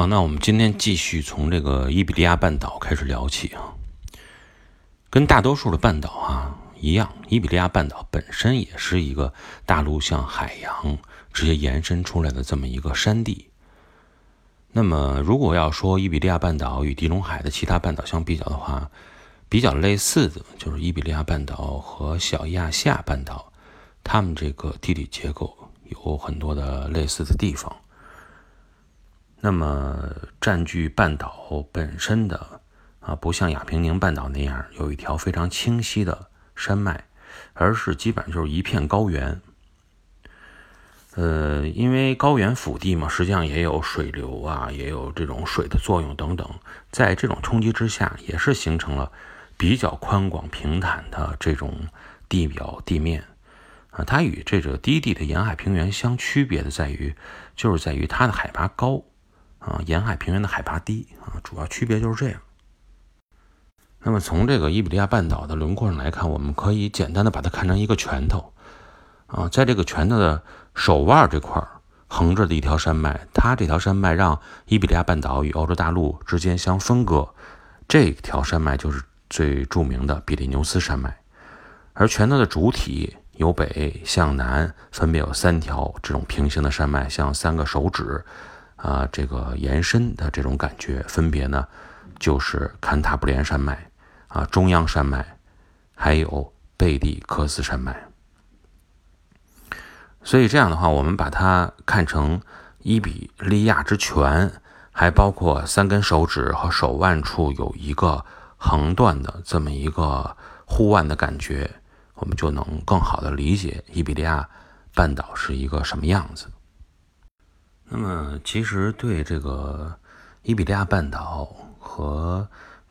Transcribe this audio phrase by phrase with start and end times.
[0.00, 3.74] 好，那我们今天继续从这个伊比利亚半岛开始聊起啊。
[5.10, 9.34] 跟大多数的半岛啊一样，伊比利亚半岛本身也是一个
[9.66, 10.96] 大陆向海洋
[11.34, 13.50] 直接延伸出来的这么一个山地。
[14.72, 18.90] 那么，如果要说伊比利亚半岛与地中海的其他半岛相比较的话，
[19.50, 23.52] 比较类似的就是伊比利亚半岛和小亚细亚半岛，
[24.02, 25.54] 它们这个地理结构
[25.90, 27.76] 有很多的类似的地方。
[29.42, 29.98] 那么，
[30.38, 32.60] 占据半岛本身的
[33.00, 37.04] 啊，不像亚平宁半岛那样有一条非常清晰的山脉，
[37.54, 39.40] 而是基本上就是一片高原。
[41.14, 46.46] 呃，因为高原腹地嘛，实际上也有水流啊，也有这种水的作用等等，
[46.90, 49.10] 在这种冲击之下，也是形成了
[49.56, 51.74] 比较宽广平坦的这种
[52.28, 53.24] 地表地面
[53.90, 54.04] 啊。
[54.04, 57.14] 它与这个低地的沿海平原相区别的在于，
[57.56, 59.02] 就是在于它的海拔高。
[59.60, 62.40] 啊，沿海平原的海拔低啊，主要区别就是这样。
[64.02, 68.54] 那么从这个伊比利亚半岛的轮廓上来看，我们可以简单的把它看成一个拳头
[69.26, 70.42] 啊，在这个拳头的
[70.74, 71.68] 手腕这块儿
[72.08, 77.28] 横着的一条山脉，它这条山脉让伊比利亚半岛与欧洲大陆之间相分割，
[77.86, 81.20] 这条山脉就是最著名的比利牛斯山脉。
[81.92, 88.24] 而拳头的主体由北向南分别有三条这种平行的山脉，像三个手指。
[88.82, 91.66] 啊，这个延伸的这种感觉，分别呢，
[92.18, 93.90] 就是坎塔布连山脉
[94.28, 95.24] 啊、中央山脉，
[95.94, 98.08] 还有贝蒂克斯山脉。
[100.22, 102.40] 所以这样的话，我们把它看成
[102.78, 104.50] 伊比利亚之泉，
[104.92, 108.24] 还包括三根手指和手腕处有一个
[108.56, 111.70] 横断的这么一个护腕的感觉，
[112.14, 114.48] 我们就能更好的理解伊比利亚
[114.94, 116.46] 半岛是一个什么样子。
[117.92, 119.92] 那么，其实对这个
[120.44, 121.44] 伊比利亚半岛
[121.80, 122.46] 和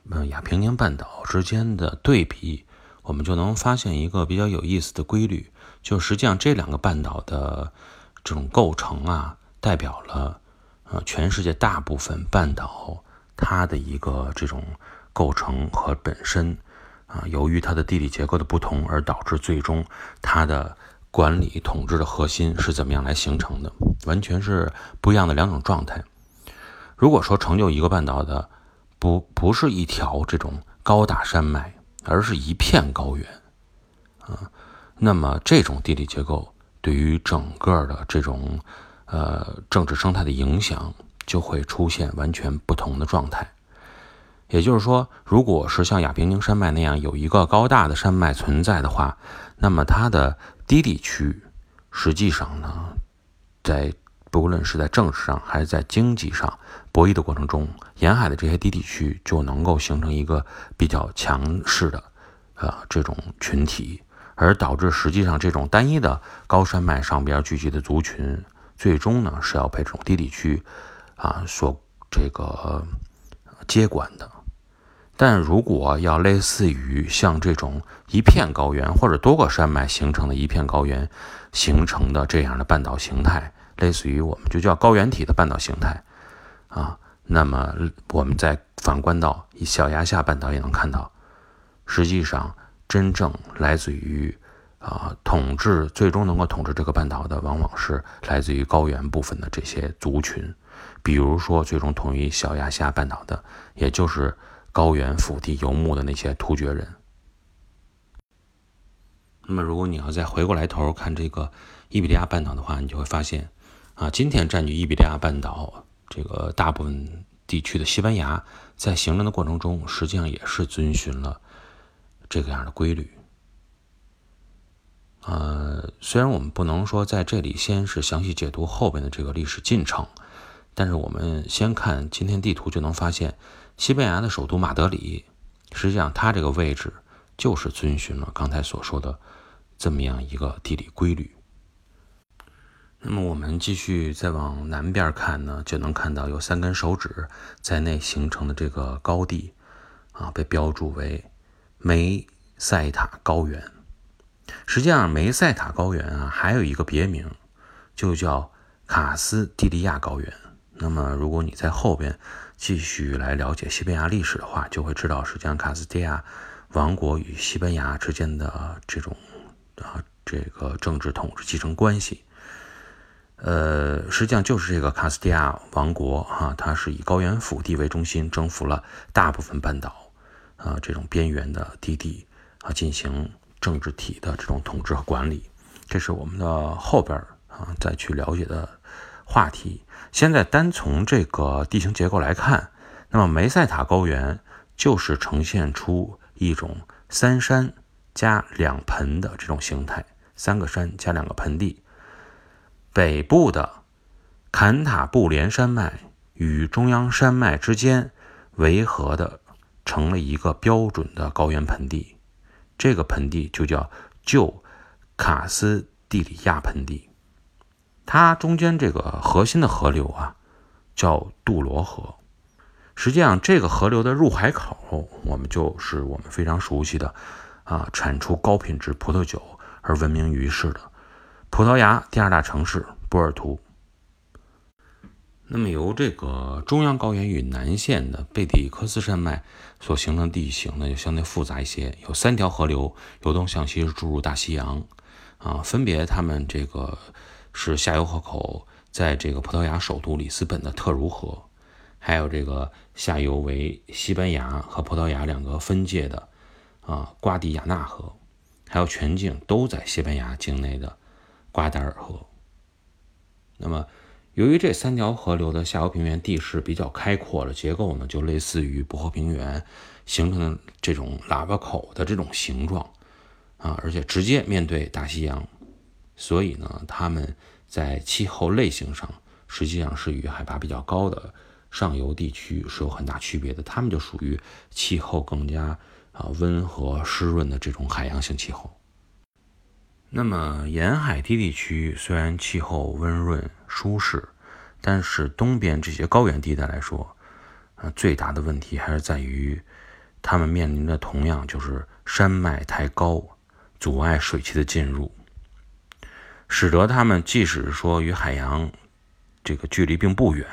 [0.09, 2.65] 呃亚平宁半岛之间的对比，
[3.03, 5.49] 我们就能发现一个比较有意思的规律，
[5.81, 7.71] 就实际上这两个半岛的
[8.25, 10.41] 这种构成啊，代表了
[10.91, 13.01] 呃全世界大部分半岛
[13.37, 14.61] 它的一个这种
[15.13, 16.57] 构成和本身
[17.07, 19.85] 啊，由于它的地理结构的不同，而导致最终
[20.21, 20.75] 它的。
[21.11, 23.71] 管理统治的核心是怎么样来形成的？
[24.05, 24.71] 完全是
[25.01, 26.03] 不一样的两种状态。
[26.95, 28.49] 如果说成就一个半岛的，
[28.99, 30.53] 不不是一条这种
[30.83, 33.25] 高大山脉，而是一片高原，
[34.19, 34.51] 啊，
[34.97, 38.59] 那么这种地理结构对于整个的这种
[39.05, 40.93] 呃政治生态的影响，
[41.25, 43.49] 就会出现完全不同的状态。
[44.49, 49.17] 也就是说，如果是像亚平宁山脉那样有一个高大的山脉存在的话，
[49.57, 51.43] 那么它的低地区，
[51.91, 52.89] 实际上呢，
[53.63, 53.93] 在
[54.31, 56.51] 不论是在政治上还是在经济上
[56.91, 57.67] 博弈的过程中，
[57.97, 60.45] 沿海的这些低地区就能够形成一个
[60.75, 62.03] 比较强势的，
[62.55, 64.01] 呃，这种群体，
[64.33, 68.43] 而导致实际上这种单一的高山脉上边聚集的族群，
[68.75, 70.63] 最终呢是要被这种低地区，
[71.15, 72.83] 啊，所这个
[73.67, 74.27] 接管的。
[75.21, 81.09] 但如果要类似于像这种一片高原或者多个山脉形成的一片高原
[81.51, 86.01] 形成的这样的半岛形态，类似于我们就叫高原体的半岛形态
[86.69, 87.75] 啊，那么
[88.13, 91.11] 我们再反观到小亚细亚半岛也能看到，
[91.85, 92.55] 实际上
[92.87, 94.33] 真正来自于
[94.79, 100.55] 啊统治最终能够统治这个半岛的，往往是来自于高原部分的这些族群，
[101.03, 103.43] 比如说最终统一小亚细亚半岛的，
[103.73, 104.33] 也就是。
[104.71, 106.87] 高原腹地游牧的那些突厥人。
[109.51, 111.51] 那么，如果你要再回过来头看这个
[111.89, 113.49] 伊比利亚半岛的话，你就会发现，
[113.95, 118.43] 啊，今天占据伊比利亚半岛这个大部分地区的西班牙，
[118.75, 121.41] 在形成的过程中，实际上也是遵循了
[122.29, 123.11] 这个样的规律。
[125.23, 130.07] 呃，虽然我们不能说在这里先是详细解读后边的这个历史进程，
[130.75, 133.35] 但是我们先看今天地图就能发现。
[133.79, 135.23] 西班牙的首都马德里，
[135.71, 136.91] 实际上它这个位置
[137.37, 139.17] 就是遵循了刚才所说的
[139.77, 141.33] 这么样一个地理规律。
[142.99, 147.29] 那么我们继续再往南边看呢，就能看到有三根手指
[147.61, 149.53] 在内形成的这个高地
[150.11, 151.23] 啊，被标注为
[151.77, 152.27] 梅
[152.57, 153.63] 塞塔高原。
[154.67, 157.31] 实际上，梅塞塔高原啊，还有一个别名，
[157.95, 158.51] 就叫
[158.87, 160.33] 卡斯蒂利亚高原。
[160.73, 162.19] 那么，如果你在后边
[162.59, 166.21] 继续来了解西班牙历史的话，就会知道，实际上卡斯蒂亚
[166.73, 169.15] 王国与西班牙之间的这种
[169.81, 172.21] 啊这个政治统治继承关系，
[173.37, 178.83] 呃，实际上就是这个卡斯蒂亚王国哈，它是以高原腹地为中心，征服了
[179.13, 180.11] 大部分半岛
[180.57, 182.27] 啊这种边缘的地地
[182.61, 185.49] 啊，进行政治体的这种统治和管理。
[185.87, 187.17] 这是我们的后边
[187.47, 188.67] 啊再去了解的
[189.23, 189.81] 话题。
[190.11, 192.71] 现在单从这个地形结构来看，
[193.09, 194.39] 那么梅塞塔高原
[194.75, 197.73] 就是呈现出一种三山
[198.13, 200.05] 加两盆的这种形态，
[200.35, 201.83] 三个山加两个盆地。
[202.91, 203.83] 北部的
[204.51, 205.99] 坎塔布连山脉
[206.33, 208.11] 与中央山脉之间
[208.55, 209.41] 围合的，
[209.85, 212.17] 成了一个标准的高原盆地。
[212.77, 213.91] 这个盆地就叫
[214.23, 214.63] 旧
[215.17, 217.08] 卡斯蒂里亚盆地。
[218.11, 220.35] 它中间这个核心的河流啊，
[220.95, 222.15] 叫杜罗河。
[222.95, 227.13] 实际上，这个河流的入海口，我们就是我们非常熟悉的
[227.65, 229.39] 啊，产出高品质葡萄酒
[229.81, 230.81] 而闻名于世的。
[231.51, 233.59] 葡萄牙第二大城市波尔图。
[235.45, 239.43] 那么由这个中央高原与南线的贝蒂科斯山脉
[239.79, 241.95] 所形成地形呢，就相对复杂一些。
[242.07, 244.81] 有三条河流由东向西注入大西洋，
[245.37, 246.97] 啊，分别它们这个
[247.61, 251.43] 是下游河口，在这个葡萄牙首都里斯本的特茹河，
[251.97, 256.29] 还有这个下游为西班牙和葡萄牙两个分界的
[256.79, 258.15] 啊瓜迪亚纳河，
[258.69, 260.95] 还有全境都在西班牙境内的。
[261.51, 262.25] 瓜达尔河。
[263.57, 263.85] 那么，
[264.35, 269.61] 由于这三条河流的下游平原地势比较开阔的结构呢，就类似于薄荷平原
[270.05, 272.89] 形成的这种喇叭口的这种形状
[273.57, 275.45] 啊，而且直接面对大西洋，
[276.19, 277.33] 所以呢，它们
[277.65, 279.09] 在气候类型上
[279.47, 281.33] 实际上是与海拔比较高的
[281.71, 283.63] 上游地区是有很大区别的。
[283.63, 284.37] 它们就属于
[284.69, 285.77] 气候更加
[286.11, 288.69] 啊温和湿润的这种海洋性气候。
[290.09, 294.27] 那么沿海低地区虽然气候温润舒适，
[294.81, 297.15] 但是东边这些高原地带来说，
[297.75, 299.61] 啊，最大的问题还是在于，
[300.21, 303.23] 他们面临的同样就是山脉太高，
[303.79, 305.11] 阻碍水汽的进入，
[306.49, 308.69] 使得他们即使说与海洋
[309.43, 310.47] 这个距离并不远，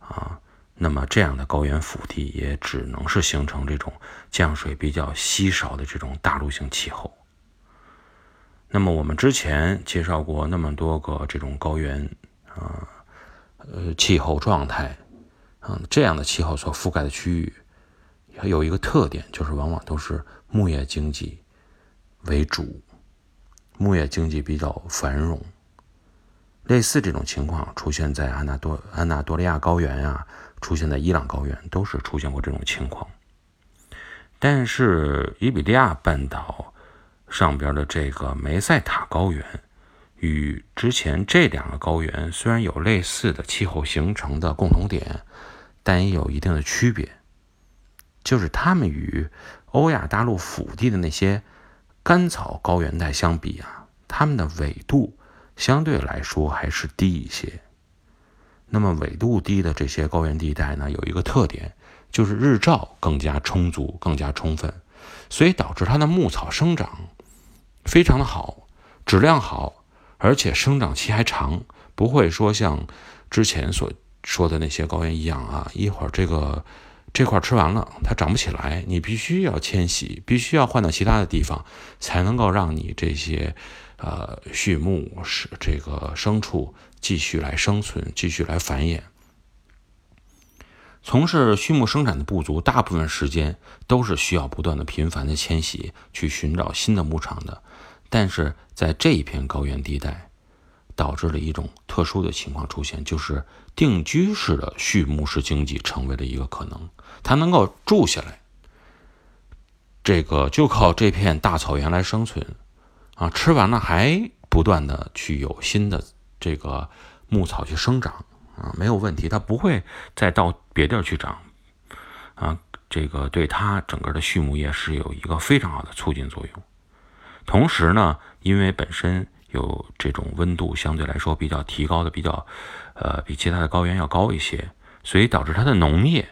[0.00, 0.40] 啊，
[0.74, 3.92] 那么这样的高原腹地也只能是形成这种
[4.30, 7.16] 降水比较稀少的这种大陆性气候。
[8.68, 12.04] 那么我们之前介绍过那么多个这种高原
[12.48, 12.88] 啊，
[13.58, 14.96] 呃，气候状态，
[15.60, 17.54] 啊，这样的气候所覆盖的区域，
[18.42, 21.40] 有一个特点，就是往往都是牧业经济
[22.22, 22.82] 为主，
[23.78, 25.40] 牧业经济比较繁荣。
[26.64, 30.26] 类似这种情况出现在安纳多安纳多利亚高原啊，
[30.60, 33.06] 出现在伊朗高原，都是出现过这种情况。
[34.38, 36.70] 但是伊比利亚半岛。
[37.26, 39.44] 上边的这个梅塞塔高原，
[40.18, 45.22] 与之前这两个高原虽然有类似的气候形成的共同点，
[45.82, 47.10] 但也有一定的区别，
[48.22, 49.26] 就是它们与
[49.72, 51.42] 欧亚大陆腹地的那些
[52.04, 55.16] 甘草高原带相比啊，它们的纬度
[55.56, 57.62] 相对来说还是低一些。
[58.66, 61.72] 那么纬度低的这些高原地带呢，有一个特点，
[62.12, 64.72] 就是日照更加充足、更加充分，
[65.30, 67.08] 所以导致它的牧草生长。
[67.84, 68.66] 非常的好，
[69.06, 69.84] 质量好，
[70.18, 71.62] 而且生长期还长，
[71.94, 72.86] 不会说像
[73.30, 73.90] 之前所
[74.22, 76.64] 说的那些高原一样啊，一会儿这个
[77.14, 81.64] 这块吃完了，它长不起来，你必须要迁徙，必须要换到其他的地方，
[82.00, 83.54] 才能够让你这些
[83.98, 89.00] 呃畜牧是这个牲畜继续来生存，继续来繁衍。
[91.04, 93.56] 从事畜牧生产的部族，大部分时间
[93.86, 97.62] 都是需要不断的频繁的迁徙，去寻找新的牧场的。
[98.08, 100.30] 但是在这一片高原地带，
[100.96, 103.44] 导致了一种特殊的情况出现，就是
[103.76, 106.88] 定居式的畜牧式经济成为了一个可能。
[107.22, 108.40] 它能够住下来，
[110.02, 112.44] 这个就靠这片大草原来生存，
[113.14, 116.04] 啊，吃完了还不断的去有新的
[116.38, 116.88] 这个
[117.28, 118.12] 牧草去生长，
[118.56, 119.82] 啊，没有问题，它不会
[120.14, 121.38] 再到别地儿去长，
[122.34, 122.58] 啊，
[122.90, 126.62] 这个对它整个的畜牧业是有一个非常好的促进作用。
[127.46, 132.46] 同时呢，因为本身有这种温度相对来说比较提高的比较，
[132.94, 134.68] 呃，比其他的高原要高一些，
[135.02, 136.28] 所以导致它的农业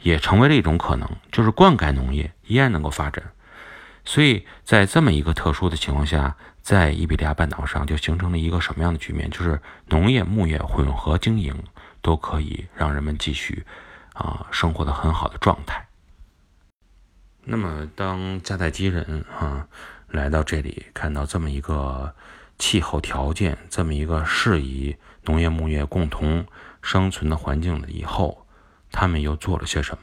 [0.00, 3.32] 也成为了一种可能，就是灌溉农业依然能够发展。
[4.04, 9.28] 所以在这么一个特殊的情况下，在伊比利亚半岛上就形成了一个什么样的局面？
[9.28, 11.54] 就是农业、牧业混合经营
[12.00, 13.66] 都可以让人们继续
[14.14, 15.86] 啊生活的很好的状态。
[17.44, 19.66] 那么当迦太基人啊。
[20.12, 22.12] 来到这里，看到这么一个
[22.60, 26.46] 气候条件这么一个适宜农业牧业共同
[26.82, 28.46] 生存的环境了以后，
[28.92, 30.02] 他们又做了些什么？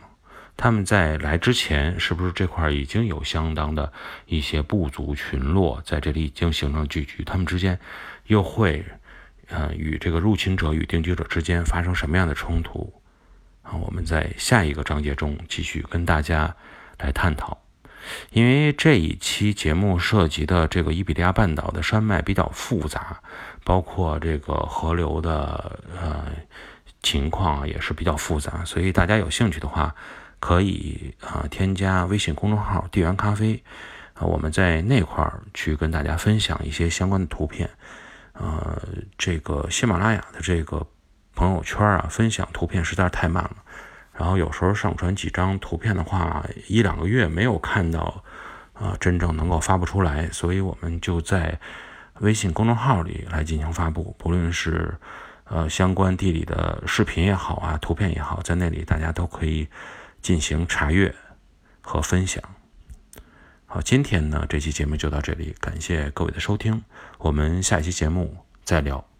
[0.57, 3.93] 他们在来之前，是不是这块已经有相当的
[4.25, 7.23] 一些部族群落在这里已经形成聚居？
[7.23, 7.79] 他们之间
[8.25, 8.83] 又会，
[9.49, 12.91] 呃，与这个入侵者与定居者之间发生什么样的冲突？
[13.61, 16.55] 啊，我们在下一个章节中继续跟大家
[16.97, 17.66] 来探讨。
[18.31, 23.19] 因为这一期节目涉及的这个伊比利亚半岛的山脉比较复杂，
[23.63, 26.25] 包括这个河流的呃
[27.01, 29.95] 情况也是比较复杂，所以大家有兴趣的话。
[30.39, 33.63] 可以啊，添加微信公众号“地缘咖啡”，
[34.13, 37.67] 啊，我们在那块儿去跟大家分享一些相关的图片。
[38.33, 38.79] 呃，
[39.17, 40.85] 这个喜马拉雅的这个
[41.33, 43.55] 朋友圈啊，分享图片实在是太慢了。
[44.17, 48.23] 然后有时候上传几张图片的话，一两个月没有看到
[48.73, 50.29] 啊，真正能够发布出来。
[50.31, 51.59] 所以我们就在
[52.19, 54.97] 微信公众号里来进行发布，不论是
[55.45, 59.67] 呃相关地理的视频也好啊，图片也好，在那里大家都可以。
[60.19, 61.13] 进行查阅
[61.79, 62.43] 和分享。
[63.67, 66.83] 好，今天呢这期节目就到这里，感谢各位的收听，
[67.19, 69.16] 我们下一期节目再聊。